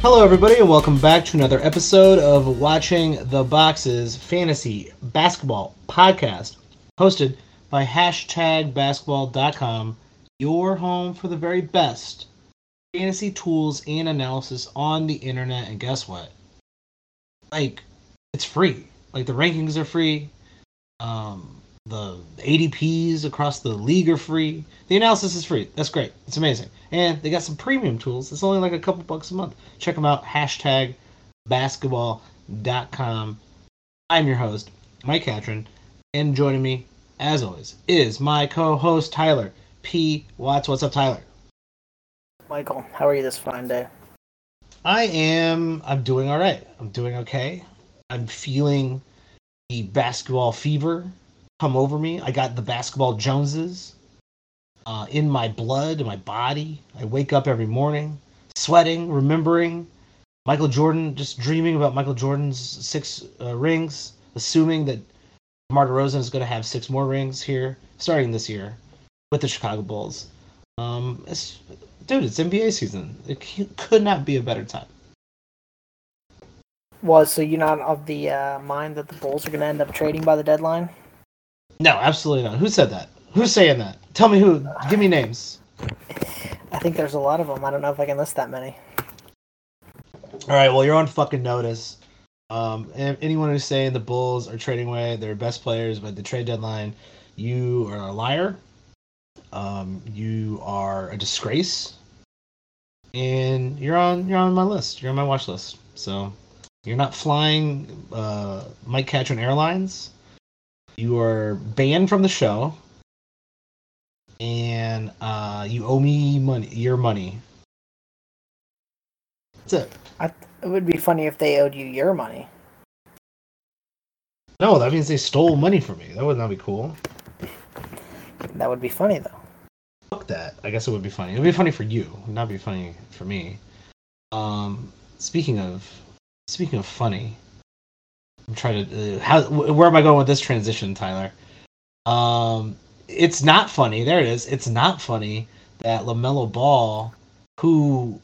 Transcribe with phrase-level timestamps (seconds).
[0.00, 6.54] Hello, everybody, and welcome back to another episode of Watching the Boxes Fantasy Basketball Podcast,
[7.00, 7.36] hosted
[7.68, 9.96] by hashtag basketball.com,
[10.38, 12.28] your home for the very best
[12.94, 15.66] fantasy tools and analysis on the internet.
[15.66, 16.30] And guess what?
[17.50, 17.82] Like,
[18.32, 18.86] it's free.
[19.12, 20.30] Like, the rankings are free.
[21.00, 24.64] Um, the ADPs across the league are free.
[24.88, 25.68] The analysis is free.
[25.74, 26.12] That's great.
[26.26, 26.68] It's amazing.
[26.92, 28.30] And they got some premium tools.
[28.32, 29.54] It's only like a couple bucks a month.
[29.78, 30.24] Check them out.
[30.24, 30.94] Hashtag
[31.46, 33.38] basketball.com.
[34.10, 34.70] I'm your host,
[35.04, 35.66] Mike Catron.
[36.14, 36.86] And joining me,
[37.20, 40.24] as always, is my co host, Tyler P.
[40.36, 40.68] Watts.
[40.68, 41.20] What's up, Tyler?
[42.48, 43.86] Michael, how are you this fine day?
[44.84, 45.82] I am.
[45.84, 46.66] I'm doing all right.
[46.80, 47.64] I'm doing okay.
[48.10, 49.02] I'm feeling
[49.68, 51.04] the basketball fever
[51.60, 52.20] come over me.
[52.20, 53.94] I got the basketball Joneses
[54.86, 56.82] uh, in my blood, in my body.
[56.98, 58.18] I wake up every morning
[58.58, 59.86] sweating, remembering
[60.46, 64.98] Michael Jordan, just dreaming about Michael Jordan's six uh, rings, assuming that
[65.68, 68.76] DeMar DeRozan is going to have six more rings here starting this year
[69.30, 70.28] with the Chicago Bulls.
[70.78, 71.58] Um, it's,
[72.06, 73.16] dude, it's NBA season.
[73.28, 73.44] It
[73.76, 74.86] could not be a better time.
[77.02, 79.80] Was so you're not of the uh, mind that the Bulls are going to end
[79.80, 80.88] up trading by the deadline?
[81.80, 82.58] No, absolutely not.
[82.58, 83.08] Who said that?
[83.32, 83.98] Who's saying that?
[84.14, 84.66] Tell me who.
[84.90, 85.60] Give me names.
[86.72, 87.64] I think there's a lot of them.
[87.64, 88.76] I don't know if I can list that many.
[90.48, 90.68] All right.
[90.68, 91.98] Well, you're on fucking notice.
[92.50, 96.46] Um, anyone who's saying the Bulls are trading away their best players by the trade
[96.46, 96.94] deadline,
[97.36, 98.56] you are a liar.
[99.52, 101.94] Um, you are a disgrace,
[103.14, 105.00] and you're on you're on my list.
[105.00, 105.78] You're on my watch list.
[105.94, 106.32] So
[106.84, 110.10] you're not flying uh, Mike Catron Airlines.
[110.98, 112.74] You are banned from the show,
[114.40, 116.66] and uh, you owe me money.
[116.72, 117.38] Your money.
[119.54, 119.92] That's it.
[120.18, 122.48] I, it would be funny if they owed you your money.
[124.58, 126.14] No, that means they stole money from me.
[126.16, 126.96] That would not be cool.
[128.56, 129.40] That would be funny though.
[130.10, 130.56] Fuck that.
[130.64, 131.34] I guess it would be funny.
[131.34, 132.00] It would be funny for you.
[132.00, 133.58] It would not be funny for me.
[134.32, 135.88] Um, speaking of
[136.48, 137.36] speaking of funny,
[138.48, 141.32] I'm trying to uh, how where am I going with this transition, Tyler?
[142.06, 142.76] Um,
[143.06, 144.04] it's not funny.
[144.04, 144.46] There it is.
[144.46, 145.48] It's not funny
[145.80, 147.12] that Lamelo Ball,
[147.60, 148.20] who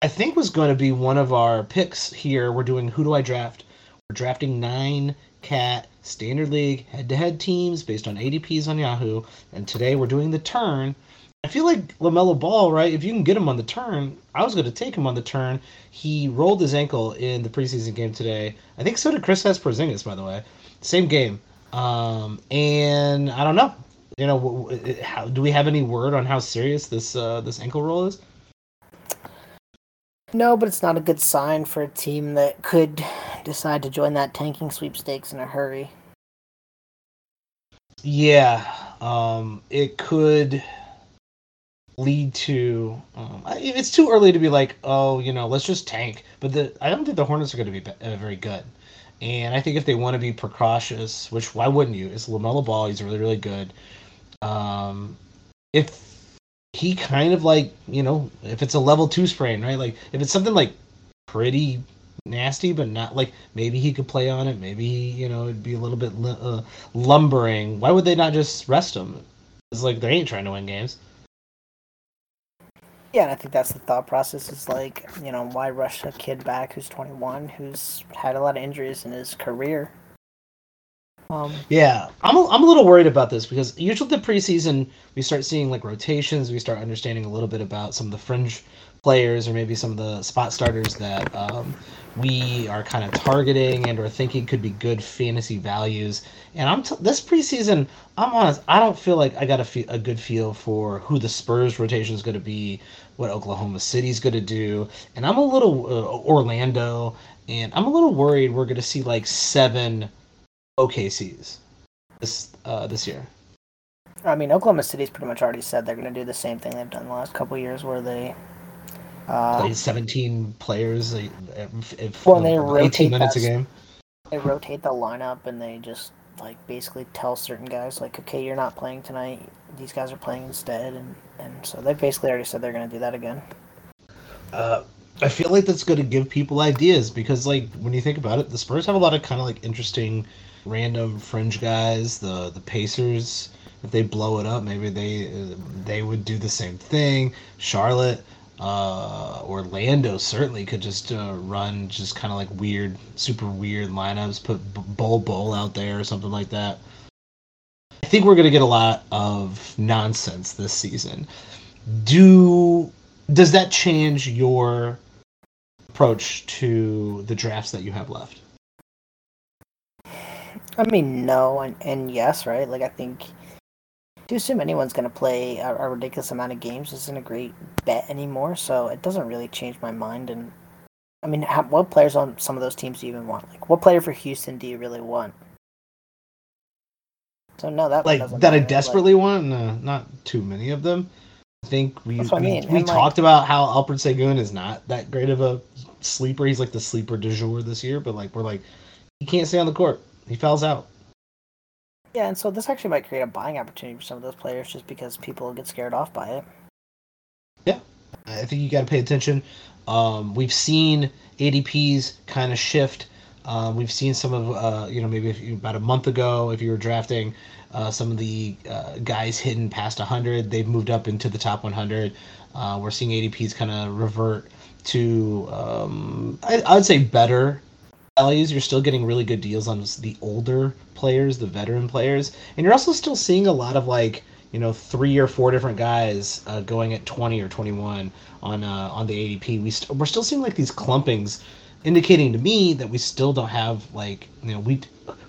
[0.00, 2.50] I think was going to be one of our picks here.
[2.50, 3.64] We're doing who do I draft?
[4.08, 9.22] We're drafting nine cat standard league head-to-head teams based on ADPs on Yahoo,
[9.52, 10.94] and today we're doing the turn
[11.42, 12.92] I feel like Lamelo Ball, right?
[12.92, 15.14] If you can get him on the turn, I was going to take him on
[15.14, 15.58] the turn.
[15.90, 18.54] He rolled his ankle in the preseason game today.
[18.78, 20.42] I think so did Kristaps Porzingis, by the way.
[20.82, 21.40] Same game.
[21.72, 23.74] Um, and I don't know.
[24.18, 27.82] You know, how, do we have any word on how serious this uh, this ankle
[27.82, 28.20] roll is?
[30.32, 33.02] No, but it's not a good sign for a team that could
[33.44, 35.90] decide to join that tanking sweepstakes in a hurry.
[38.02, 38.64] Yeah,
[39.00, 40.62] um, it could
[42.00, 43.00] lead to.
[43.14, 46.24] Um, it's too early to be like, oh, you know, let's just tank.
[46.40, 48.64] But the I don't think the Hornets are going to be uh, very good.
[49.22, 52.08] And I think if they want to be precautious, which why wouldn't you?
[52.08, 52.86] It's Lamelo Ball.
[52.86, 53.72] He's really really good.
[54.42, 55.16] Um,
[55.72, 56.10] if
[56.72, 59.78] he kind of like you know if it's a level two sprain, right?
[59.78, 60.72] Like if it's something like
[61.26, 61.82] pretty
[62.24, 64.58] nasty, but not like maybe he could play on it.
[64.58, 66.62] Maybe you know it'd be a little bit uh,
[66.94, 67.80] lumbering.
[67.80, 69.22] Why would they not just rest him?
[69.72, 70.96] It's like they ain't trying to win games.
[73.12, 76.12] Yeah, and I think that's the thought process is like, you know, why rush a
[76.12, 79.90] kid back who's 21, who's had a lot of injuries in his career?
[81.28, 85.22] Um, yeah, I'm a, I'm a little worried about this because usually the preseason we
[85.22, 88.64] start seeing like rotations, we start understanding a little bit about some of the fringe
[89.02, 91.74] players or maybe some of the spot starters that um,
[92.16, 96.22] we are kind of targeting and or thinking could be good fantasy values.
[96.54, 97.86] And I'm t- this preseason,
[98.18, 101.28] I'm honest, I don't feel like I got a, a good feel for who the
[101.28, 102.80] Spurs rotation is going to be,
[103.16, 107.16] what Oklahoma City's going to do, and I'm a little uh, Orlando,
[107.48, 110.08] and I'm a little worried we're going to see like seven
[110.78, 111.58] OKCs
[112.18, 113.26] this uh, this year.
[114.24, 116.74] I mean, Oklahoma City's pretty much already said they're going to do the same thing
[116.74, 118.34] they've done the last couple years, where they
[119.30, 123.66] uh, Play 17 players well, they rotate 18 minutes that, a game.
[124.30, 128.56] They rotate the lineup and they just like basically tell certain guys like, okay, you're
[128.56, 129.40] not playing tonight.
[129.78, 132.92] These guys are playing instead, and and so they basically already said they're going to
[132.92, 133.40] do that again.
[134.52, 134.82] Uh,
[135.22, 138.40] I feel like that's going to give people ideas because, like, when you think about
[138.40, 140.26] it, the Spurs have a lot of kind of like interesting,
[140.64, 142.18] random fringe guys.
[142.18, 143.50] The the Pacers,
[143.84, 145.54] if they blow it up, maybe they
[145.84, 147.32] they would do the same thing.
[147.58, 148.24] Charlotte,
[148.60, 154.44] Uh, Orlando certainly could just uh, run just kind of like weird, super weird lineups.
[154.44, 154.60] Put
[154.96, 156.78] Bol, Bol out there or something like that.
[158.02, 161.26] I think we're gonna get a lot of nonsense this season.
[162.04, 162.92] Do
[163.32, 164.98] does that change your
[165.88, 168.40] approach to the drafts that you have left?
[170.76, 172.68] I mean, no, and, and yes, right?
[172.68, 173.24] Like, I think
[174.30, 177.52] to assume anyone's going to play a, a, ridiculous amount of games isn't a great
[177.84, 178.54] bet anymore.
[178.54, 180.30] So it doesn't really change my mind.
[180.30, 180.52] And
[181.24, 183.48] I mean, how, what players on some of those teams do you even want?
[183.50, 185.34] Like, what player for Houston do you really want?
[187.58, 188.56] So no, that like that matter.
[188.56, 189.46] I desperately like, want.
[189.46, 191.10] No, not too many of them.
[191.64, 192.72] I think we we, I mean.
[192.72, 195.60] we talked about how Alperen Sengun is not that great of a
[196.00, 196.46] sleeper.
[196.46, 198.62] He's like the sleeper du jour this year, but like we're like
[199.18, 200.00] he can't stay on the court.
[200.28, 200.86] He fouls out.
[202.14, 204.72] Yeah, and so this actually might create a buying opportunity for some of those players
[204.72, 206.44] just because people get scared off by it.
[207.64, 207.78] Yeah,
[208.26, 209.42] I think you got to pay attention.
[209.86, 213.06] Um, we've seen ADPs kind of shift.
[213.44, 216.60] Um, we've seen some of, uh, you know, maybe you, about a month ago, if
[216.60, 217.34] you were drafting
[217.72, 221.62] uh, some of the uh, guys hidden past 100, they've moved up into the top
[221.62, 222.12] 100.
[222.54, 224.50] Uh, we're seeing ADPs kind of revert
[224.84, 227.62] to, um, I, I would say, better
[228.20, 228.52] values.
[228.52, 232.72] You're still getting really good deals on the older players, the veteran players, and you're
[232.72, 234.22] also still seeing a lot of like
[234.52, 238.10] you know three or four different guys uh, going at 20 or 21
[238.42, 239.62] on uh, on the ADP.
[239.62, 241.40] We st- we're still seeing like these clumpings,
[241.84, 244.80] indicating to me that we still don't have like you know we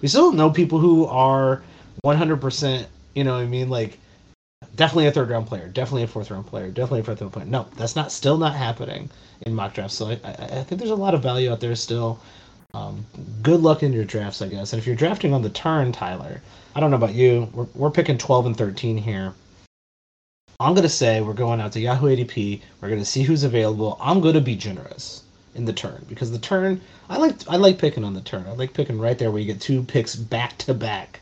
[0.02, 1.64] we still don't know people who are
[2.02, 2.88] 100 percent.
[3.16, 4.00] You know what I mean like
[4.76, 7.46] definitely a third round player, definitely a fourth round player, definitely a fifth round player.
[7.46, 9.10] No, that's not still not happening
[9.46, 9.96] in mock drafts.
[9.96, 12.20] So I, I, I think there's a lot of value out there still.
[12.74, 13.06] Um,
[13.42, 14.74] good luck in your drafts, I guess.
[14.74, 16.42] And if you're drafting on the turn, Tyler,
[16.76, 17.50] I don't know about you.
[17.54, 19.34] We're, we're picking 12 and 13 here.
[20.60, 22.62] I'm going to say we're going out to Yahoo ADP.
[22.80, 23.98] We're going to see who's available.
[24.00, 25.24] I'm going to be generous
[25.56, 26.80] in the turn because the turn,
[27.10, 28.46] I like I like picking on the turn.
[28.48, 31.20] I like picking right there where you get two picks back to back.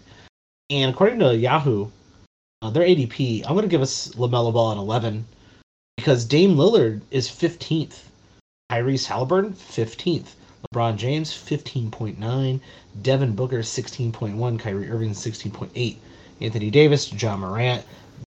[0.70, 1.90] And according to Yahoo,
[2.62, 5.26] uh, their ADP, I'm going to give us LaMelo Ball at 11
[5.96, 8.04] because Dame Lillard is 15th.
[8.72, 10.34] Tyrese Halliburton, 15th.
[10.72, 12.60] LeBron James, 15.9.
[13.02, 14.60] Devin Booker, 16.1.
[14.60, 15.98] Kyrie Irving, 16.8.
[16.42, 17.84] Anthony Davis, Ja Morant.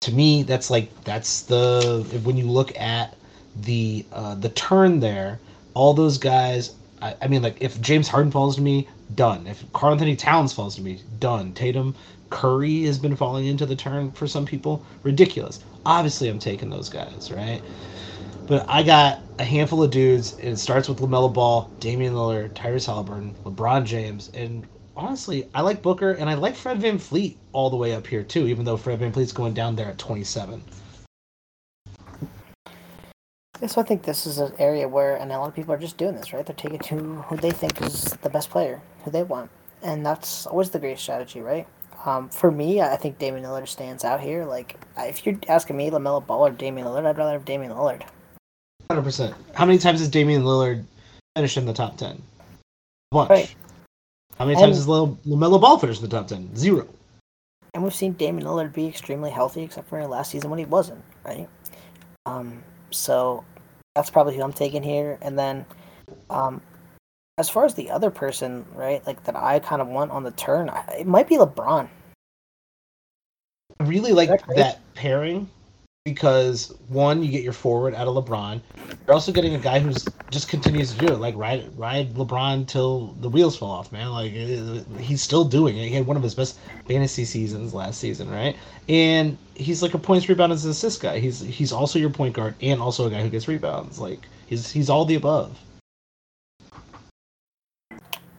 [0.02, 3.18] To me, that's like that's the when you look at
[3.56, 5.40] the uh, the turn there,
[5.74, 6.76] all those guys.
[7.02, 9.48] I, I mean, like if James Harden falls to me, done.
[9.48, 11.54] If Karl-Anthony Towns falls to me, done.
[11.54, 11.96] Tatum,
[12.30, 14.86] Curry has been falling into the turn for some people.
[15.02, 15.64] Ridiculous.
[15.88, 17.64] Obviously, I'm taking those guys, right?
[18.48, 22.54] But I got a handful of dudes, and it starts with LaMelo Ball, Damian Lillard,
[22.54, 24.66] Tyrese Halliburton, LeBron James, and
[24.96, 28.48] honestly, I like Booker, and I like Fred VanVleet all the way up here, too,
[28.48, 30.64] even though Fred Van VanVleet's going down there at 27.
[33.68, 35.98] So I think this is an area where, and a lot of people are just
[35.98, 36.46] doing this, right?
[36.46, 39.50] They're taking who, who they think is the best player, who they want.
[39.82, 41.68] And that's always the great strategy, right?
[42.06, 44.46] Um, for me, I think Damian Lillard stands out here.
[44.46, 48.04] Like, if you're asking me, LaMelo Ball or Damian Lillard, I'd rather have Damian Lillard.
[48.98, 49.36] Hundred percent.
[49.54, 50.84] How many times has Damian Lillard
[51.36, 52.20] finished in the top ten?
[53.12, 53.30] Once.
[53.30, 53.56] Right.
[54.40, 56.56] How many times has LaMelo Ball finished in the top ten?
[56.56, 56.88] Zero.
[57.76, 61.04] And we've seen Damian Lillard be extremely healthy, except for last season when he wasn't.
[61.24, 61.48] Right.
[62.26, 62.64] Um.
[62.90, 63.46] So
[63.94, 65.20] that's probably who I'm taking here.
[65.22, 65.64] And then,
[66.32, 66.60] um,
[67.38, 70.32] as far as the other person, right, like that I kind of want on the
[70.32, 71.88] turn, it might be LeBron.
[73.80, 75.48] I really like that, that pairing
[76.08, 78.62] because one, you get your forward out of LeBron.
[79.06, 82.66] You're also getting a guy who's just continues to do it, like ride ride LeBron
[82.66, 84.12] till the wheels fall off, man.
[84.12, 85.90] Like he's still doing it.
[85.90, 88.56] He had one of his best fantasy seasons last season, right?
[88.88, 91.20] And he's like a points, rebounds, and assist guy.
[91.20, 94.00] He's he's also your point guard and also a guy who gets rebounds.
[94.00, 95.60] Like he's he's all the above.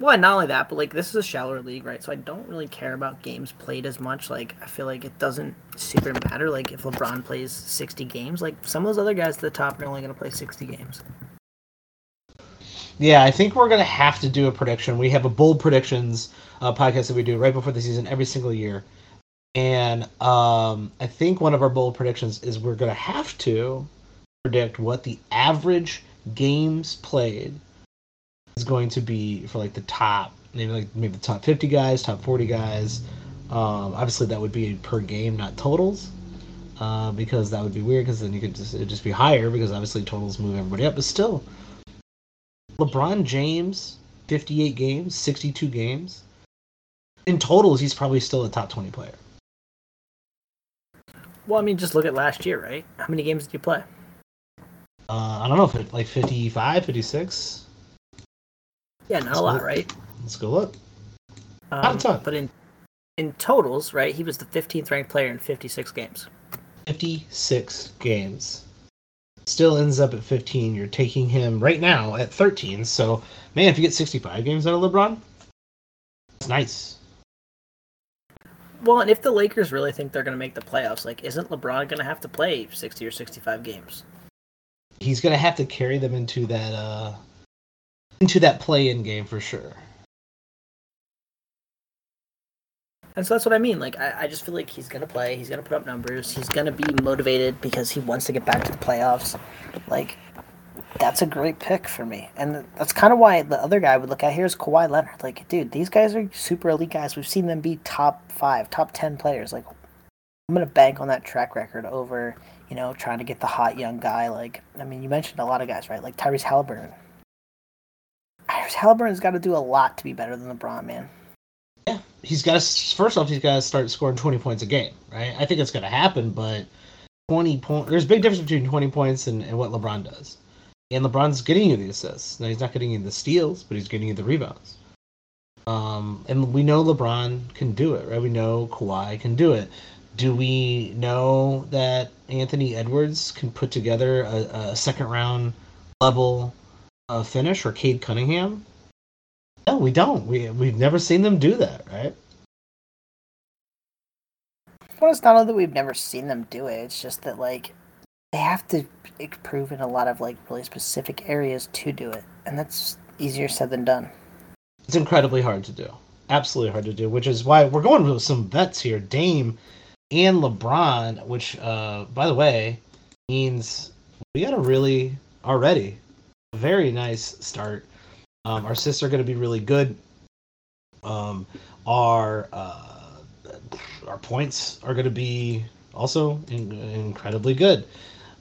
[0.00, 2.02] Well, not only that, but like this is a shallower league, right?
[2.02, 4.30] So I don't really care about games played as much.
[4.30, 6.50] Like I feel like it doesn't super matter.
[6.50, 9.80] Like if LeBron plays sixty games, like some of those other guys at the top
[9.80, 11.02] are only going to play sixty games.
[13.00, 14.98] Yeah, I think we're going to have to do a prediction.
[14.98, 18.24] We have a bold predictions uh, podcast that we do right before the season every
[18.24, 18.84] single year,
[19.54, 23.86] and um, I think one of our bold predictions is we're going to have to
[24.44, 26.02] predict what the average
[26.34, 27.54] games played
[28.58, 32.02] is going to be for like the top, maybe like maybe the top 50 guys,
[32.02, 33.02] top 40 guys.
[33.50, 36.10] Um, obviously, that would be per game, not totals,
[36.80, 38.04] uh, because that would be weird.
[38.04, 40.96] Because then you could just it'd just be higher because obviously totals move everybody up.
[40.96, 41.42] But still,
[42.78, 43.96] LeBron James,
[44.26, 46.24] 58 games, 62 games.
[47.26, 49.14] In totals, he's probably still a top 20 player.
[51.46, 52.84] Well, I mean, just look at last year, right?
[52.98, 53.82] How many games did you play?
[55.08, 57.67] Uh, I don't know if it like 55, 56.
[59.08, 59.90] Yeah, not a lot, right?
[60.20, 60.74] Let's go look.
[61.70, 62.20] Um, Not a ton.
[62.24, 62.50] But in
[63.16, 66.28] in totals, right, he was the 15th ranked player in 56 games.
[66.86, 68.64] 56 games.
[69.46, 70.74] Still ends up at 15.
[70.74, 72.84] You're taking him right now at 13.
[72.84, 73.22] So,
[73.54, 75.18] man, if you get 65 games out of LeBron,
[76.36, 76.98] it's nice.
[78.84, 81.48] Well, and if the Lakers really think they're going to make the playoffs, like, isn't
[81.48, 84.04] LeBron going to have to play 60 or 65 games?
[85.00, 87.14] He's gonna have to carry them into that uh
[88.20, 89.75] into that play-in game for sure.
[93.16, 93.80] And so that's what I mean.
[93.80, 95.34] Like, I, I just feel like he's going to play.
[95.34, 96.30] He's going to put up numbers.
[96.30, 99.38] He's going to be motivated because he wants to get back to the playoffs.
[99.88, 100.16] Like,
[101.00, 102.30] that's a great pick for me.
[102.37, 105.20] And that's kind of why the other guy would look at here is Kawhi Leonard.
[105.22, 107.16] Like, dude, these guys are super elite guys.
[107.16, 109.52] We've seen them be top five, top 10 players.
[109.52, 109.66] Like,
[110.48, 112.37] I'm going to bank on that track record over,
[112.68, 114.28] you know, trying to get the hot young guy.
[114.28, 116.02] Like, I mean, you mentioned a lot of guys, right?
[116.02, 116.92] Like Tyrese Halliburton.
[118.74, 121.08] Halliburton's got to do a lot to be better than LeBron, man.
[121.86, 124.94] Yeah, he's got to first off he's got to start scoring 20 points a game,
[125.10, 125.34] right?
[125.38, 126.66] I think it's going to happen, but
[127.28, 130.38] 20 point there's a big difference between 20 points and, and what LeBron does.
[130.90, 132.40] And LeBron's getting you the assists.
[132.40, 134.76] Now he's not getting you the steals, but he's getting you the rebounds.
[135.66, 138.22] Um, and we know LeBron can do it, right?
[138.22, 139.70] We know Kawhi can do it.
[140.16, 144.36] Do we know that Anthony Edwards can put together a,
[144.70, 145.52] a second round
[146.00, 146.54] level
[147.08, 148.64] uh, finish or Cade Cunningham?
[149.66, 150.26] No, we don't.
[150.26, 152.14] We we've never seen them do that, right?
[155.00, 156.76] Well, it's not that we've never seen them do it.
[156.84, 157.74] It's just that like
[158.32, 158.84] they have to
[159.18, 163.48] improve in a lot of like really specific areas to do it, and that's easier
[163.48, 164.10] said than done.
[164.86, 165.92] It's incredibly hard to do.
[166.30, 168.98] Absolutely hard to do, which is why we're going with some vets here.
[168.98, 169.58] Dame
[170.10, 172.80] and LeBron, which, uh, by the way,
[173.28, 173.92] means
[174.34, 175.98] we got a really already
[176.54, 177.84] very nice start.
[178.44, 179.94] Um, our assists are going to be really good.
[181.04, 181.46] Um,
[181.86, 183.20] our uh,
[184.06, 185.64] our points are going to be
[185.94, 187.86] also in, incredibly good.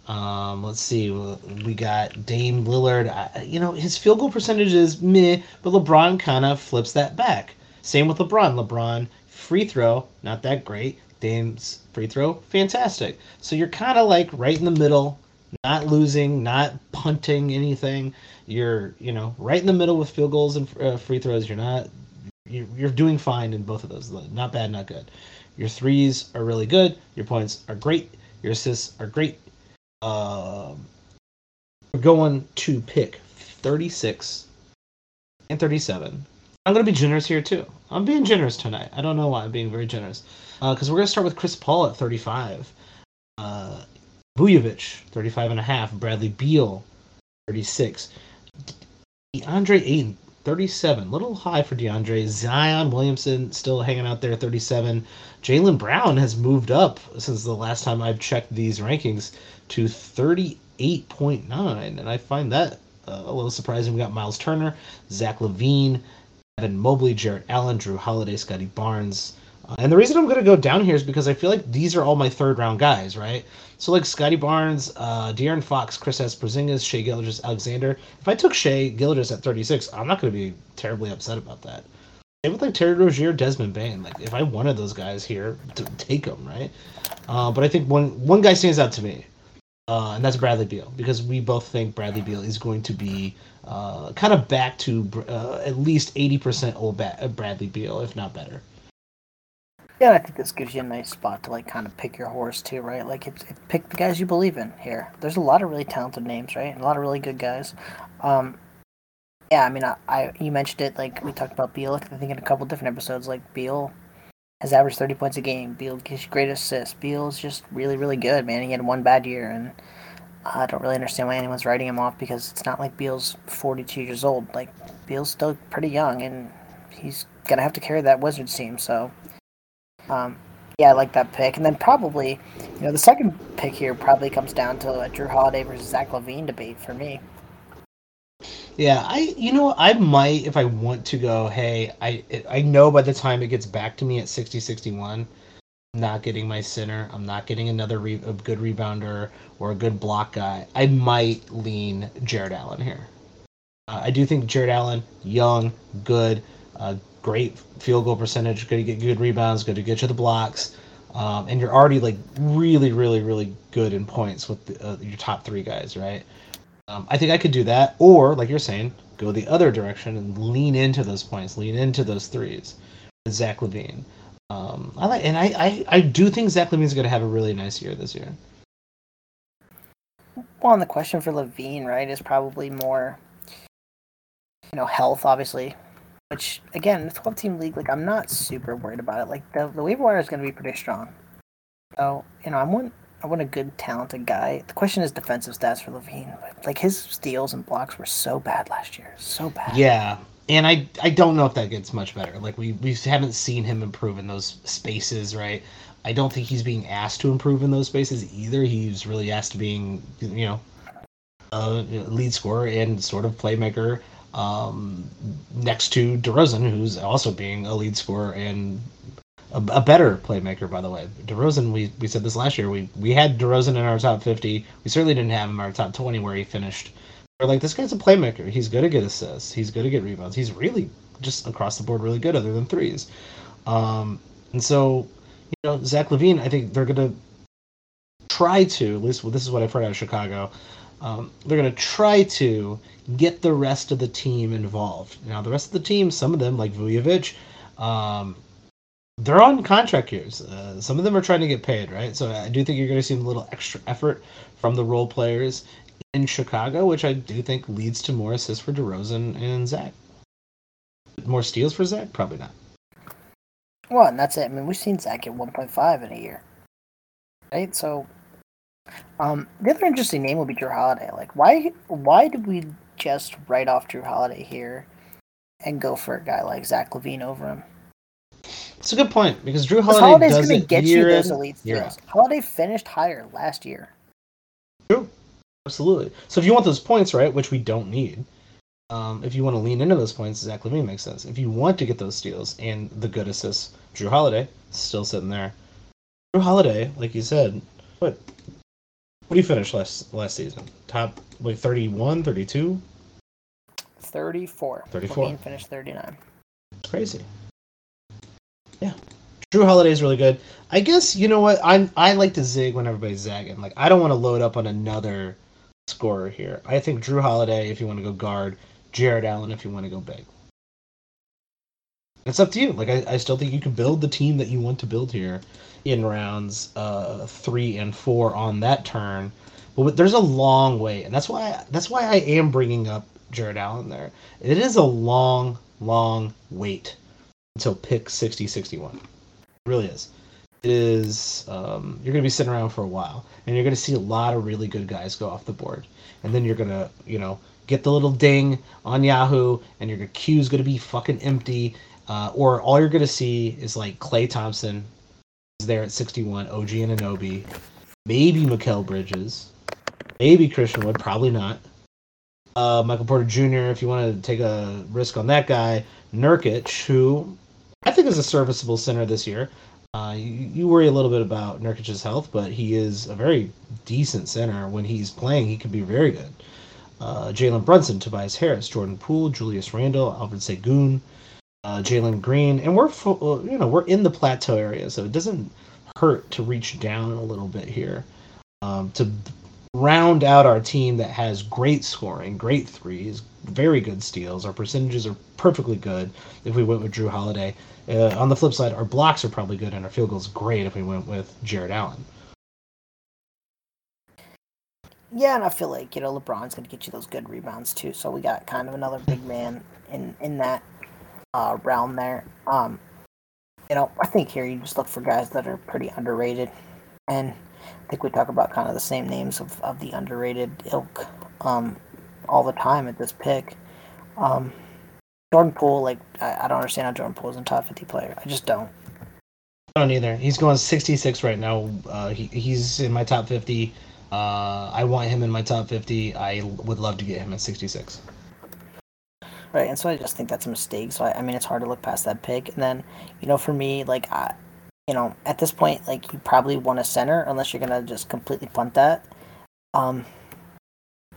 [0.07, 3.09] Um, let's see, we got Dame Lillard.
[3.09, 7.17] I, you know, his field goal percentage is meh, but LeBron kind of flips that
[7.17, 7.55] back.
[7.81, 8.65] Same with LeBron.
[8.65, 10.99] LeBron free throw, not that great.
[11.19, 13.19] Dame's free throw, fantastic.
[13.41, 15.19] So you're kind of like right in the middle,
[15.63, 18.13] not losing, not punting anything.
[18.45, 21.47] You're, you know, right in the middle with field goals and uh, free throws.
[21.47, 21.89] You're not,
[22.45, 24.11] you're, you're doing fine in both of those.
[24.31, 25.09] Not bad, not good.
[25.57, 26.97] Your threes are really good.
[27.15, 28.13] Your points are great.
[28.43, 29.39] Your assists are great.
[30.01, 30.85] Um,
[31.93, 34.45] we're going to pick 36
[35.49, 36.25] and 37.
[36.65, 37.65] I'm going to be generous here too.
[37.89, 38.89] I'm being generous tonight.
[38.93, 40.23] I don't know why I'm being very generous.
[40.59, 42.71] Because uh, we're going to start with Chris Paul at 35.
[44.37, 45.91] Vucevic, 35 and a half.
[45.91, 46.83] Bradley Beal,
[47.47, 48.09] 36.
[49.35, 51.09] DeAndre Ayton, 37.
[51.09, 52.27] Little high for DeAndre.
[52.27, 55.03] Zion Williamson still hanging out there, 37.
[55.41, 59.31] Jaylen Brown has moved up since the last time I've checked these rankings
[59.69, 61.99] to 38.9.
[61.99, 62.73] And I find that
[63.07, 63.93] uh, a little surprising.
[63.93, 64.75] We got Myles Turner,
[65.09, 65.99] Zach LaVine,
[66.59, 69.33] Evan Mobley, Jarrett Allen, Jrue Holiday, Scottie Barnes.
[69.67, 71.69] Uh, and the reason I'm going to go down here is because I feel like
[71.71, 73.43] these are all my third round guys, right?
[73.77, 77.97] So like Scottie Barnes, uh, De'Aaron Fox, Kristaps Porzingis, Shai Gilgeous, Alexander.
[78.21, 81.61] If I took Shai Gilgeous at 36, I'm not going to be terribly upset about
[81.63, 81.83] that.
[82.45, 84.03] Same with like Terry Rozier, Desmond Bane.
[84.03, 86.71] Like if I wanted those guys here, to take them, right?
[87.27, 89.25] Uh, but I think one one guy stands out to me,
[89.87, 93.35] uh, and that's Bradley Beal because we both think Bradley Beal is going to be
[93.65, 98.33] uh, kind of back to uh, at least 80% old ba- Bradley Beal, if not
[98.33, 98.61] better.
[99.99, 102.27] Yeah, I think this gives you a nice spot to like kind of pick your
[102.27, 103.05] horse too, right?
[103.05, 105.11] Like it's it, pick the guys you believe in here.
[105.21, 106.71] There's a lot of really talented names, right?
[106.73, 107.73] And a lot of really good guys.
[108.21, 108.59] Um,
[109.51, 111.95] yeah, I mean, I, I you mentioned it like we talked about Beal.
[111.95, 113.91] I think in a couple different episodes, like Beal
[114.61, 115.73] has averaged 30 points a game.
[115.73, 116.93] Beal you great assists.
[116.95, 118.63] Beal's just really, really good, man.
[118.63, 119.71] He had one bad year, and
[120.45, 124.01] I don't really understand why anyone's writing him off because it's not like Beal's 42
[124.01, 124.53] years old.
[124.53, 124.69] Like
[125.07, 126.51] Beal's still pretty young, and
[126.91, 128.77] he's gonna have to carry that Wizards team.
[128.77, 129.11] So
[130.09, 130.37] um,
[130.79, 131.57] yeah, I like that pick.
[131.57, 132.39] And then probably,
[132.75, 136.11] you know, the second pick here probably comes down to a Jrue Holiday versus Zach
[136.11, 137.19] LaVine debate for me.
[138.77, 141.47] Yeah, I you know I might if I want to go.
[141.47, 145.27] Hey, I I know by the time it gets back to me at 60 61,
[145.95, 147.09] I'm not getting my center.
[147.11, 150.67] I'm not getting another re- a good rebounder or a good block guy.
[150.75, 153.07] I might lean Jarrett Allen here.
[153.87, 155.73] Uh, I do think Jarrett Allen, young,
[156.03, 156.43] good,
[156.75, 156.95] uh,
[157.27, 160.77] great field goal percentage, going to get good rebounds, going to get you the blocks,
[161.13, 165.17] um, and you're already like really, really, really good in points with the, uh, your
[165.17, 166.23] top three guys, right?
[166.87, 170.15] Um, I think I could do that, or like you're saying, go the other direction
[170.15, 172.75] and lean into those points, lean into those threes.
[173.27, 174.05] Zach LaVine.
[174.49, 177.27] Um, I like, and I, I, I do think Zach LaVine's going to have a
[177.27, 178.29] really nice year this year.
[180.61, 183.19] Well, and the question for LaVine, right, is probably more,
[184.71, 185.75] you know, health, obviously.
[186.29, 189.29] Which again, the 12 team league, like I'm not super worried about it.
[189.29, 191.09] Like the the waiver wire is going to be pretty strong.
[191.95, 192.93] So you know, I want
[193.23, 194.63] I want a good, talented guy.
[194.67, 196.37] The question is defensive stats for LaVine.
[196.65, 199.75] Like his steals and blocks were so bad last year, so bad.
[199.75, 200.17] Yeah,
[200.49, 202.37] and I I don't know if that gets much better.
[202.39, 205.63] Like we we haven't seen him improve in those spaces, right?
[206.05, 208.63] I don't think he's being asked to improve in those spaces either.
[208.63, 210.59] He's really asked to being, you know,
[211.51, 214.01] a lead scorer and sort of playmaker
[214.33, 215.09] um,
[215.55, 218.81] next to DeRozan, who's also being a lead scorer and
[219.51, 221.07] a, a, better playmaker, by the way.
[221.25, 222.69] DeRozan, we, we said this last year.
[222.69, 224.65] We we had DeRozan in our top 50.
[224.83, 226.91] We certainly didn't have him in our top 20 where he finished.
[227.39, 228.49] We're like, this guy's a playmaker.
[228.49, 229.53] He's going to get assists.
[229.53, 230.35] He's going to get rebounds.
[230.35, 230.89] He's really
[231.21, 233.09] just across the board really good, other than threes.
[233.65, 234.19] Um,
[234.53, 235.07] and so,
[235.51, 237.15] you know, Zach LaVine, I think they're going to
[238.27, 240.51] try to, at least well, this is what I've heard out of Chicago,
[241.01, 242.79] um, they're going to try to
[243.15, 245.17] get the rest of the team involved.
[245.25, 247.35] Now, the rest of the team, some of them, like Vucevic,
[247.77, 248.35] um,
[249.17, 250.41] they're on contract years.
[250.41, 252.15] Uh, some of them are trying to get paid, right?
[252.15, 254.23] So I do think you're going to see a little extra effort
[254.59, 255.65] from the role players
[256.13, 259.93] in Chicago, which I do think leads to more assists for DeRozan and Zach.
[261.25, 262.13] More steals for Zach?
[262.13, 262.51] Probably not.
[263.89, 264.45] Well, and that's it.
[264.45, 266.41] I mean, we've seen Zach at 1.5 in a year,
[267.51, 267.75] right?
[267.75, 268.05] So
[269.19, 271.09] um, the other interesting name would be Jrue Holiday.
[271.13, 272.63] Like, why why did we
[272.95, 274.85] just write off Jrue Holiday here
[275.65, 277.63] and go for a guy like Zach LaVine over him?
[278.77, 281.97] It's a good point because Jrue Holiday Holiday's going to get you those elite steals.
[282.05, 283.89] Holiday finished higher last year.
[284.89, 285.09] True,
[285.65, 286.11] absolutely.
[286.27, 288.23] So if you want those points, right, which we don't need,
[288.89, 291.25] um, if you want to lean into those points, Zach LaVine makes sense.
[291.25, 295.29] If you want to get those steals and the good assists, Jrue Holiday still sitting
[295.29, 295.53] there.
[296.35, 297.61] Jrue Holiday, like you said,
[297.99, 298.17] what
[299.27, 300.63] what do you finish last last season?
[300.87, 302.81] Top like 31, 32?
[303.99, 304.85] 34.
[304.89, 305.25] 34.
[305.25, 306.17] LaVine finished 39.
[306.79, 307.23] It's crazy.
[308.79, 308.93] Yeah.
[309.53, 310.39] Jrue Holiday is really good.
[310.71, 313.59] I guess you know what I I like to zig when everybody's zagging.
[313.59, 315.35] Like I don't want to load up on another
[315.87, 316.61] scorer here.
[316.65, 318.57] I think Jrue Holiday if you want to go guard,
[318.91, 320.25] Jarrett Allen if you want to go big.
[322.27, 322.73] It's up to you.
[322.73, 325.13] Like I, I still think you can build the team that you want to build
[325.13, 325.39] here
[325.85, 329.31] in rounds uh, three and four on that turn.
[329.77, 333.57] But there's a long way, and that's why that's why I am bringing up Jarrett
[333.57, 334.11] Allen there.
[334.41, 336.97] It is a long, long wait
[337.55, 338.95] until pick 60, 61.
[338.97, 339.01] It
[339.65, 340.09] really is.
[340.63, 341.45] It is.
[341.47, 343.93] Um, you're going to be sitting around for a while, and you're going to see
[343.93, 345.85] a lot of really good guys go off the board,
[346.23, 350.07] and then you're going to, you know, get the little ding on Yahoo, and your
[350.07, 351.75] queue's going to be fucking empty,
[352.07, 354.83] uh, or all you're going to see is like Klay Thompson
[355.59, 357.43] is there at 61, OG Anunoby,
[358.05, 359.51] maybe Mikal Bridges,
[360.19, 361.59] maybe Christian Wood, probably not.
[362.55, 365.83] Uh, Michael Porter Jr., if you want to take a risk on that guy.
[366.13, 367.37] Nurkic, who
[367.83, 369.49] I think is a serviceable center this year.
[369.93, 373.51] Uh, you, you, worry a little bit about Nurkic's health, but he is a very
[373.85, 374.67] decent center.
[374.67, 376.31] When he's playing, he can be very good.
[376.99, 380.99] Uh, Jalen Brunson, Tobias Harris, Jordan Poole, Julius Randle, Alperen Sengun,
[381.67, 385.11] uh, Jalen Green, and we're full, you know we're in the plateau area, so it
[385.11, 385.51] doesn't
[385.97, 388.05] hurt to reach down a little bit here
[388.61, 389.11] um, to
[389.73, 394.45] round out our team that has great scoring, great threes, very good steals.
[394.45, 396.09] Our percentages are perfectly good
[396.45, 397.53] if we went with Jrue Holiday.
[397.89, 400.65] Uh, on the flip side, our blocks are probably good and our field goals great
[400.65, 402.05] if we went with Jarrett Allen.
[405.11, 407.73] Yeah, and I feel like you know LeBron's going to get you those good rebounds
[407.73, 407.91] too.
[407.91, 410.63] So we got kind of another big man in in that
[411.37, 412.25] uh, realm there.
[412.47, 412.79] Um,
[413.69, 416.49] you know, I think here you just look for guys that are pretty underrated,
[417.07, 420.49] and I think we talk about kind of the same names of, of the underrated
[420.71, 421.05] ilk
[421.41, 421.77] um,
[422.27, 423.55] all the time at this pick.
[424.17, 424.51] Um,
[425.31, 428.15] Jordan Poole, like I, I don't understand how Jordan Poole is a top fifty player.
[428.17, 428.69] I just don't.
[429.75, 430.15] I don't either.
[430.15, 431.69] He's going sixty six right now.
[431.87, 433.75] Uh, he, he's in my top fifty.
[434.11, 436.15] Uh, I want him in my top fifty.
[436.15, 438.01] I would love to get him at sixty six.
[439.57, 440.91] Right, and so I just think that's a mistake.
[440.91, 442.49] So I, I mean, it's hard to look past that pick.
[442.49, 442.83] And then,
[443.21, 444.35] you know, for me, like, I,
[444.87, 448.07] you know, at this point, like, you probably want a center unless you're gonna just
[448.07, 449.03] completely punt that.
[449.73, 450.05] Um,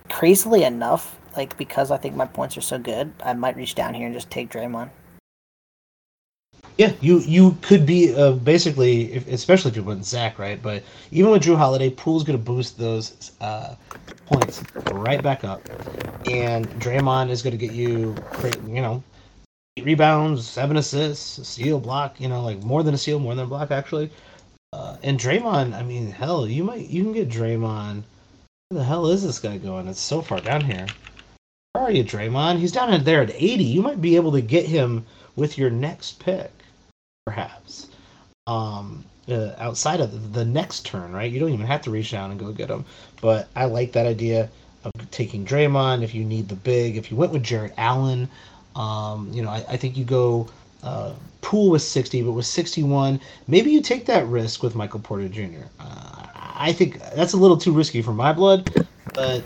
[0.08, 3.92] crazily enough, like because I think my points are so good, I might reach down
[3.92, 4.88] here and just take Draymond.
[6.78, 10.62] Yeah, you you could be uh, basically, if, especially if you went Zach, right?
[10.62, 13.74] But even with Jrue Holiday, Poole's going to boost those uh,
[14.30, 14.62] points
[14.92, 15.68] right back up,
[16.26, 18.14] and Draymond is going to get you,
[18.66, 19.02] you know,
[19.76, 23.34] eight rebounds, seven assists, a steal, block, you know, like more than a steal, more
[23.34, 24.10] than a block actually.
[24.72, 28.04] Uh, and Draymond, I mean, hell, you might you can get Draymond.
[28.68, 29.88] Where the hell is this guy going?
[29.88, 30.86] It's so far down here.
[31.72, 32.58] Where are you, Draymond?
[32.58, 33.64] He's down there at 80.
[33.64, 36.52] You might be able to get him with your next pick,
[37.26, 37.88] perhaps.
[38.50, 41.30] Um, uh, outside of the next turn, right?
[41.30, 42.84] You don't even have to reach down and go get him.
[43.20, 44.48] But I like that idea
[44.84, 46.96] of taking Draymond if you need the big.
[46.96, 48.28] If you went with Jarrett Allen,
[48.74, 50.48] um, you know, I, I, think you go
[50.82, 55.28] uh, Poole with 60, but with 61, maybe you take that risk with Michael Porter
[55.28, 55.66] Jr.
[55.78, 58.84] Uh, I think that's a little too risky for my blood,
[59.14, 59.42] but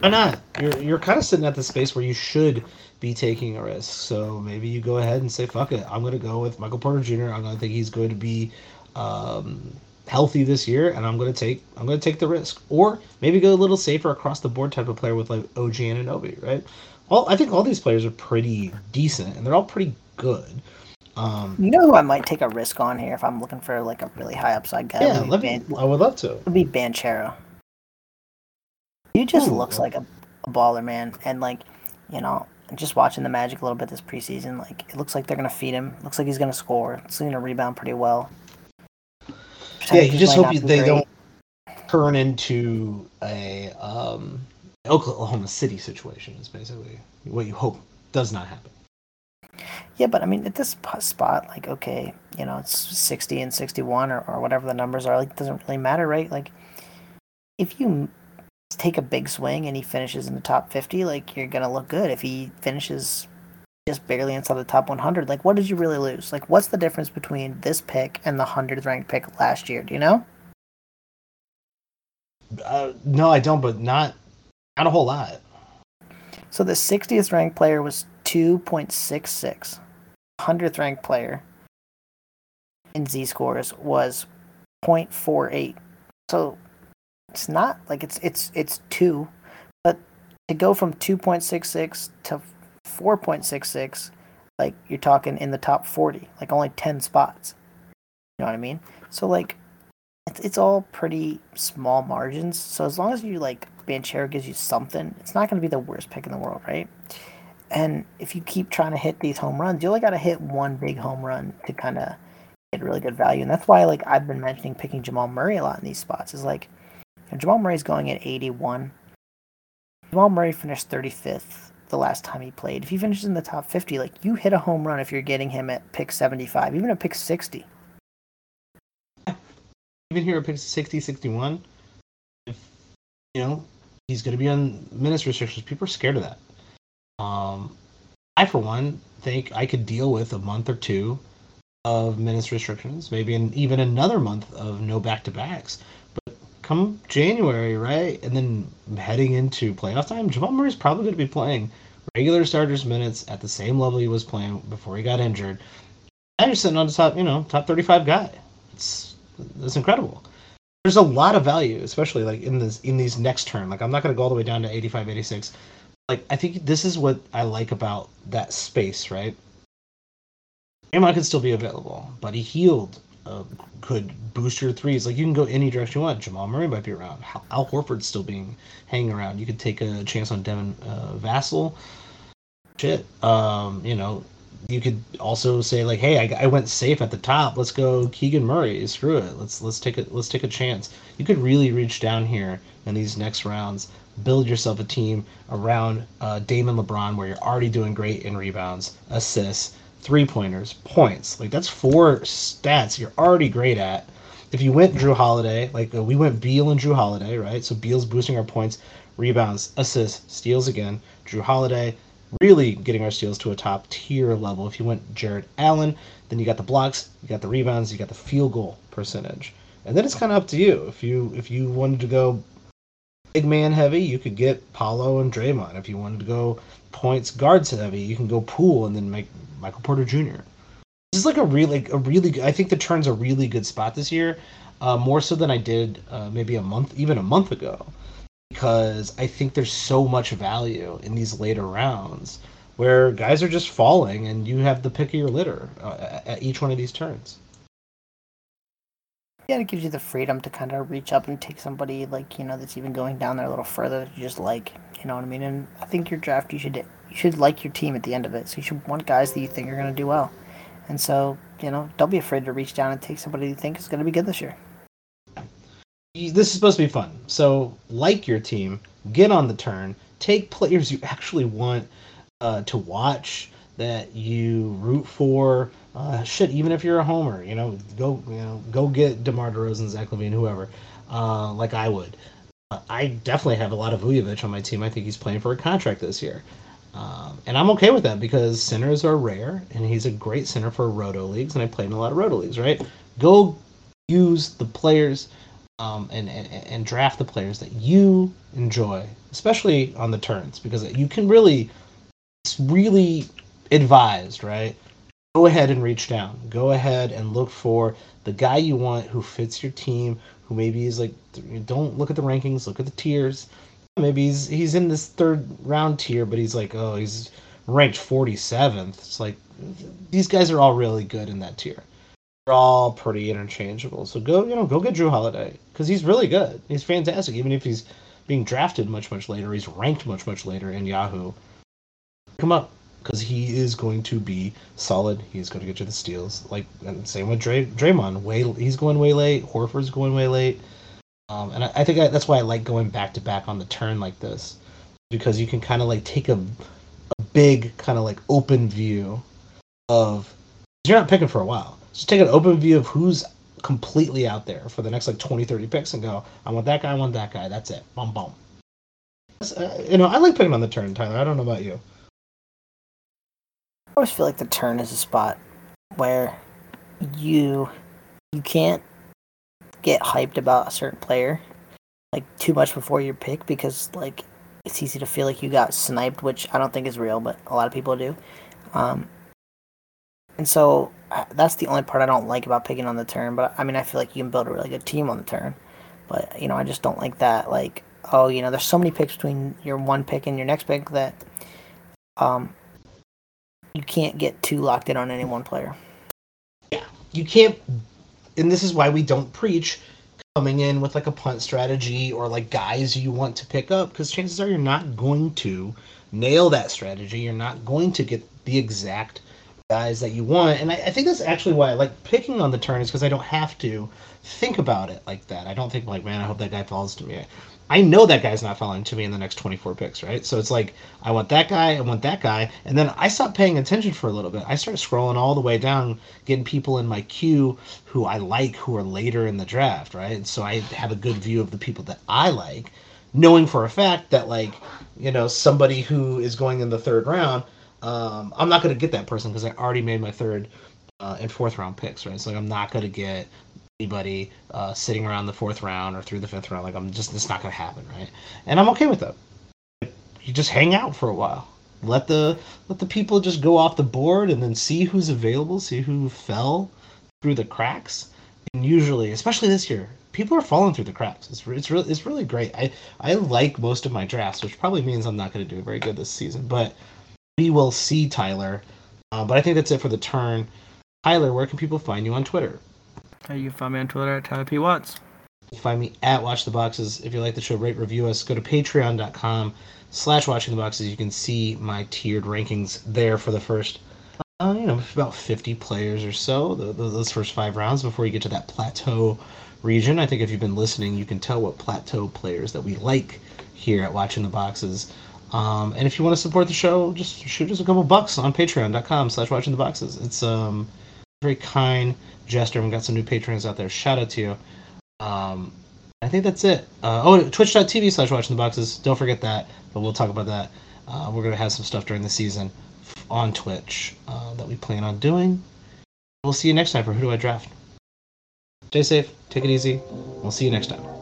[0.00, 0.40] why not?
[0.60, 2.64] You're you're kind of sitting at the space where you should
[3.02, 3.90] be taking a risk.
[3.90, 6.78] So maybe you go ahead and say, "Fuck it, I'm going to go with Michael
[6.78, 7.32] Porter Jr.
[7.32, 8.52] I'm going to think he's going to be
[8.94, 12.62] um, healthy this year, and I'm going to take I'm going to take the risk."
[12.70, 15.74] Or maybe go a little safer across the board type of player with like OG
[15.74, 16.64] Anunoby, right?
[17.10, 20.62] All I think all these players are pretty decent, and they're all pretty good.
[21.16, 23.82] Um, you know who I might take a risk on here if I'm looking for
[23.82, 25.02] like a really high upside guy?
[25.02, 26.36] Yeah, let me, I would love to.
[26.44, 27.34] Would be Banchero.
[29.12, 30.06] He just looks like a,
[30.44, 31.60] a, baller, man, and like,
[32.10, 35.26] you know, just watching the Magic a little bit this preseason, like it looks like
[35.26, 35.94] they're gonna feed him.
[36.02, 37.00] Looks like he's gonna score.
[37.06, 38.30] He's gonna rebound pretty well.
[39.92, 40.86] Yeah, you just hope they great.
[40.86, 41.08] don't
[41.88, 44.40] turn into a um,
[44.86, 46.34] Oklahoma City situation.
[46.40, 47.78] Is basically what you hope
[48.12, 48.70] does not happen.
[49.98, 54.10] Yeah, but I mean, at this spot, like, okay, you know, it's 60 and 61
[54.10, 56.30] or, or whatever the numbers are, like, it doesn't really matter, right?
[56.30, 56.50] Like,
[57.58, 58.08] if you
[58.76, 61.68] take a big swing and he finishes in the top 50, like, you're going to
[61.68, 62.10] look good.
[62.10, 63.28] If he finishes
[63.86, 66.32] just barely inside the top 100, like, what did you really lose?
[66.32, 69.82] Like, what's the difference between this pick and the 100th ranked pick last year?
[69.82, 70.24] Do you know?
[72.64, 74.14] Uh, no, I don't, but not,
[74.76, 75.40] not a whole lot.
[76.50, 79.80] So the 60th ranked player was 2.66.
[80.40, 81.42] 100th ranked player
[82.94, 84.26] in Z scores was
[84.84, 85.76] 0.48.
[86.30, 86.58] So
[87.32, 89.26] it's not like it's it's it's 2,
[89.82, 89.98] but
[90.48, 92.40] to go from 2.66 to
[92.86, 94.10] 4.66
[94.58, 97.54] like you're talking in the top 40, like only 10 spots.
[98.38, 98.80] You know what I mean?
[99.08, 99.56] So like
[100.28, 102.60] it's, it's all pretty small margins.
[102.60, 105.70] So as long as you like Banchero gives you something, it's not going to be
[105.70, 106.88] the worst pick in the world, right?
[107.70, 110.38] And if you keep trying to hit these home runs, you only got to hit
[110.40, 112.14] one big home run to kind of
[112.72, 113.40] get really good value.
[113.42, 116.34] And that's why, like I've been mentioning, picking Jamal Murray a lot in these spots
[116.34, 116.68] is like
[117.32, 118.92] know, Jamal Murray's going at 81.
[120.10, 122.82] Jamal Murray finished 35th the last time he played.
[122.82, 125.22] If he finishes in the top 50, like you hit a home run if you're
[125.22, 127.64] getting him at pick 75, even at pick 60.
[130.10, 131.62] Even here at pick 60, 61,
[132.46, 132.58] if
[133.34, 133.64] you know
[134.08, 136.38] he's going to be on minutes restrictions, people are scared of that.
[137.18, 137.76] Um,
[138.36, 141.18] I, for one, think I could deal with a month or two
[141.84, 145.78] of minutes restrictions, maybe in, even another month of no back to backs.
[146.14, 146.31] But
[146.62, 151.26] come January, right, and then heading into playoff time, Jamal Murray's probably going to be
[151.26, 151.70] playing
[152.16, 155.58] regular starters minutes at the same level he was playing before he got injured.
[156.38, 158.30] Anderson on the top, you know, top 35 guy.
[158.72, 159.14] It's
[159.60, 160.22] it's incredible.
[160.84, 163.70] There's a lot of value, especially like in this in these next turn.
[163.70, 165.52] Like I'm not going to go all the way down to 85, 86
[166.08, 169.34] like I think this is what I like about that space, right?
[170.92, 173.44] Draymond could still be available, but he healed uh,
[173.80, 175.06] could boost your threes.
[175.06, 176.20] Like you can go any direction you want.
[176.20, 177.22] Jamal Murray might be around.
[177.50, 178.56] Al Horford's still being
[178.86, 179.38] hanging around.
[179.38, 181.74] You could take a chance on Devin uh, Vassell.
[182.78, 184.24] Shit, um, you know,
[184.68, 187.56] you could also say like, hey, I, I, went safe at the top.
[187.56, 188.86] Let's go Keegan Murray.
[188.86, 189.36] Screw it.
[189.38, 190.90] Let's let's take a let's take a chance.
[191.18, 193.88] You could really reach down here in these next rounds
[194.24, 198.94] build yourself a team around uh, Damon LeBron where you're already doing great in rebounds,
[199.08, 201.40] assists, three pointers, points.
[201.40, 204.08] Like that's four stats you're already great at.
[204.50, 207.64] If you went Jrue Holiday, like uh, we went Beal and Jrue Holiday, right?
[207.64, 208.78] So Beal's boosting our points,
[209.16, 211.00] rebounds, assists, steals again.
[211.24, 211.96] Jrue Holiday
[212.40, 214.66] really getting our steals to a top tier level.
[214.66, 215.96] If you went Jarrett Allen,
[216.28, 219.52] then you got the blocks, you got the rebounds, you got the field goal percentage.
[219.84, 220.86] And then it's kind of up to you.
[220.88, 222.42] If you if you wanted to go
[223.32, 225.78] big man heavy, you could get Paolo and Draymond.
[225.78, 226.58] If you wanted to go
[226.92, 229.26] points guards heavy, you can go Poole and then make
[229.60, 230.42] Michael Porter Jr.
[231.12, 232.42] This is like a really, like a really.
[232.42, 234.38] I think the turn's a really good spot this year,
[234.80, 237.86] uh, more so than I did uh, maybe a month, even a month ago,
[238.50, 242.38] because I think there's so much value in these later rounds
[242.76, 246.42] where guys are just falling and you have the pick of your litter uh, at
[246.42, 247.38] each one of these turns.
[249.48, 252.38] Yeah, it gives you the freedom to kind of reach up and take somebody like
[252.38, 254.72] you know that's even going down there a little further that you just like.
[255.02, 255.42] You know what I mean?
[255.42, 258.24] And I think your draft you should you should like your team at the end
[258.24, 258.48] of it.
[258.48, 260.30] So you should want guys that you think are going to do well.
[260.88, 263.78] And so you know, don't be afraid to reach down and take somebody you think
[263.78, 264.56] is going to be good this year.
[266.14, 267.10] This is supposed to be fun.
[267.26, 268.80] So like your team,
[269.12, 271.88] get on the turn, take players you actually want
[272.40, 275.70] uh, to watch that you root for.
[275.94, 279.50] Uh, shit, even if you're a homer, you know, go you know go get DeMar
[279.50, 280.68] DeRozan, Zach LaVine, whoever,
[281.10, 282.16] uh, like I would.
[282.88, 284.82] I definitely have a lot of Vucevic on my team.
[284.82, 286.42] I think he's playing for a contract this year.
[286.94, 290.70] Um, and I'm okay with that because centers are rare, and he's a great center
[290.70, 292.80] for roto leagues, and I play in a lot of roto leagues, right?
[293.18, 293.56] Go
[294.08, 295.28] use the players
[295.78, 300.84] um, and, and, and draft the players that you enjoy, especially on the turns, because
[300.92, 301.70] you can really,
[302.44, 303.26] it's really
[303.70, 304.76] advised, right?
[305.34, 306.38] Go ahead and reach down.
[306.50, 310.20] Go ahead and look for the guy you want who fits your team,
[310.52, 311.14] who maybe is like,
[311.66, 313.48] don't look at the rankings, look at the tiers.
[313.96, 317.30] Maybe he's he's in this third round tier, but he's like, oh, he's
[317.66, 318.88] ranked 47th.
[318.88, 319.36] It's like
[320.10, 321.82] these guys are all really good in that tier.
[322.46, 324.06] They're all pretty interchangeable.
[324.06, 326.60] So go, you know, go get Jrue Holiday because he's really good.
[326.68, 327.84] He's fantastic, even if he's
[328.26, 329.52] being drafted much much later.
[329.52, 331.32] He's ranked much much later in Yahoo.
[332.38, 332.70] Come up
[333.02, 335.22] because he is going to be solid.
[335.32, 336.50] He's going to get you the steals.
[336.50, 338.22] Like and same with Dray, Draymond.
[338.22, 339.44] Way he's going way late.
[339.44, 340.60] Horford's going way late.
[341.28, 343.58] Um, and I, I think I, that's why I like going back to back on
[343.58, 344.56] the turn like this,
[345.10, 346.34] because you can kind of like take a,
[347.18, 349.22] a big kind of like open view
[349.88, 350.32] of.
[350.86, 351.78] You're not picking for a while.
[351.92, 353.24] Just take an open view of who's
[353.62, 356.82] completely out there for the next like 20, 30 picks and go, I want that
[356.82, 357.48] guy, I want that guy.
[357.48, 357.82] That's it.
[357.94, 358.34] Boom, boom.
[359.56, 361.16] Uh, you know, I like picking on the turn, Tyler.
[361.16, 361.80] I don't know about you.
[363.92, 365.38] I always feel like the turn is a spot
[365.96, 366.40] where
[367.16, 367.68] you
[368.32, 368.82] you can't
[369.82, 371.40] get hyped about a certain player
[372.12, 374.24] like too much before your pick because like
[374.64, 377.38] it's easy to feel like you got sniped, which I don't think is real, but
[377.48, 378.16] a lot of people do.
[378.74, 379.08] Um,
[380.38, 383.34] and so uh, that's the only part I don't like about picking on the turn.
[383.34, 385.24] But I mean, I feel like you can build a really good team on the
[385.24, 385.54] turn.
[386.08, 387.50] But you know, I just don't like that.
[387.50, 390.64] Like, oh, you know, there's so many picks between your one pick and your next
[390.64, 391.14] pick that
[392.16, 392.54] um,
[393.74, 395.74] you can't get too locked in on any one player.
[396.70, 397.58] Yeah, you can't,
[398.36, 399.80] and this is why we don't preach
[400.34, 403.90] coming in with like a punt strategy or like guys you want to pick up
[403.90, 405.74] because chances are you're not going to
[406.10, 407.20] nail that strategy.
[407.20, 409.20] You're not going to get the exact
[409.70, 412.50] guys that you want, and I, I think that's actually why I like picking on
[412.50, 413.88] the turn is because I don't have to
[414.22, 415.46] think about it like that.
[415.46, 417.24] I don't think like, man, I hope that guy falls to me.
[417.72, 420.22] I know that guy's not falling to me in the next 24 picks, right?
[420.26, 422.50] So it's like, I want that guy, I want that guy.
[422.66, 424.42] And then I stop paying attention for a little bit.
[424.46, 428.56] I start scrolling all the way down, getting people in my queue who I like
[428.56, 430.12] who are later in the draft, right?
[430.12, 432.72] And so I have a good view of the people that I like,
[433.14, 434.52] knowing for a fact that, like,
[434.98, 437.42] you know, somebody who is going in the third round,
[437.80, 440.46] um, I'm not going to get that person because I already made my third
[441.00, 442.20] uh, and fourth round picks, right?
[442.20, 443.28] So like, I'm not going to get
[443.82, 446.62] anybody uh, sitting around the fourth round or through the fifth round.
[446.62, 448.08] Like I'm just it's not gonna happen, right?
[448.46, 449.16] And I'm okay with that.
[450.22, 451.48] You just hang out for a while.
[451.82, 455.58] Let the let the people just go off the board and then see who's available,
[455.58, 456.70] see who fell
[457.22, 458.10] through the cracks.
[458.54, 461.28] And usually, especially this year, people are falling through the cracks.
[461.28, 462.54] It's it's really it's really great.
[462.54, 465.60] I I like most of my drafts, which probably means I'm not going to do
[465.60, 466.46] very good this season.
[466.46, 466.76] But
[467.36, 468.62] we will see, Tyler.
[469.10, 470.46] Uh, but I think that's it for the turn.
[471.02, 472.60] Tyler, where can people find you on Twitter?
[473.30, 474.58] You can find me on Twitter at Tyler P.
[474.58, 474.96] Watts.
[475.50, 477.00] you Find me at Watch the Boxes.
[477.00, 478.22] If you like the show, rate, review us.
[478.22, 479.54] Go to patreon.com
[479.90, 480.88] slash watching the boxes.
[480.88, 483.78] You can see my tiered rankings there for the first,
[484.40, 488.06] uh, you know, about 50 players or so, the, the, those first five rounds before
[488.06, 489.18] you get to that plateau
[489.62, 489.98] region.
[489.98, 493.20] I think if you've been listening, you can tell what plateau players that we like
[493.54, 494.92] here at Watching the Boxes.
[495.32, 498.18] Um, and if you want to support the show, just shoot us a couple bucks
[498.18, 499.96] on patreon.com slash watching the boxes.
[499.96, 500.68] It's um
[501.22, 501.94] very kind
[502.26, 502.60] gesture.
[502.60, 503.68] We got some new patrons out there.
[503.68, 504.36] Shout out to you.
[505.00, 505.52] Um,
[506.02, 506.66] I think that's it.
[506.82, 508.78] Uh, oh, twitch.tv slash watching the boxes.
[508.78, 510.50] Don't forget that, but we'll talk about that.
[510.88, 512.50] Uh, we're going to have some stuff during the season
[513.08, 515.42] on Twitch uh, that we plan on doing.
[516.24, 517.48] We'll see you next time for Who Do I Draft?
[518.66, 519.80] Stay safe, take it easy.
[519.90, 521.01] We'll see you next time.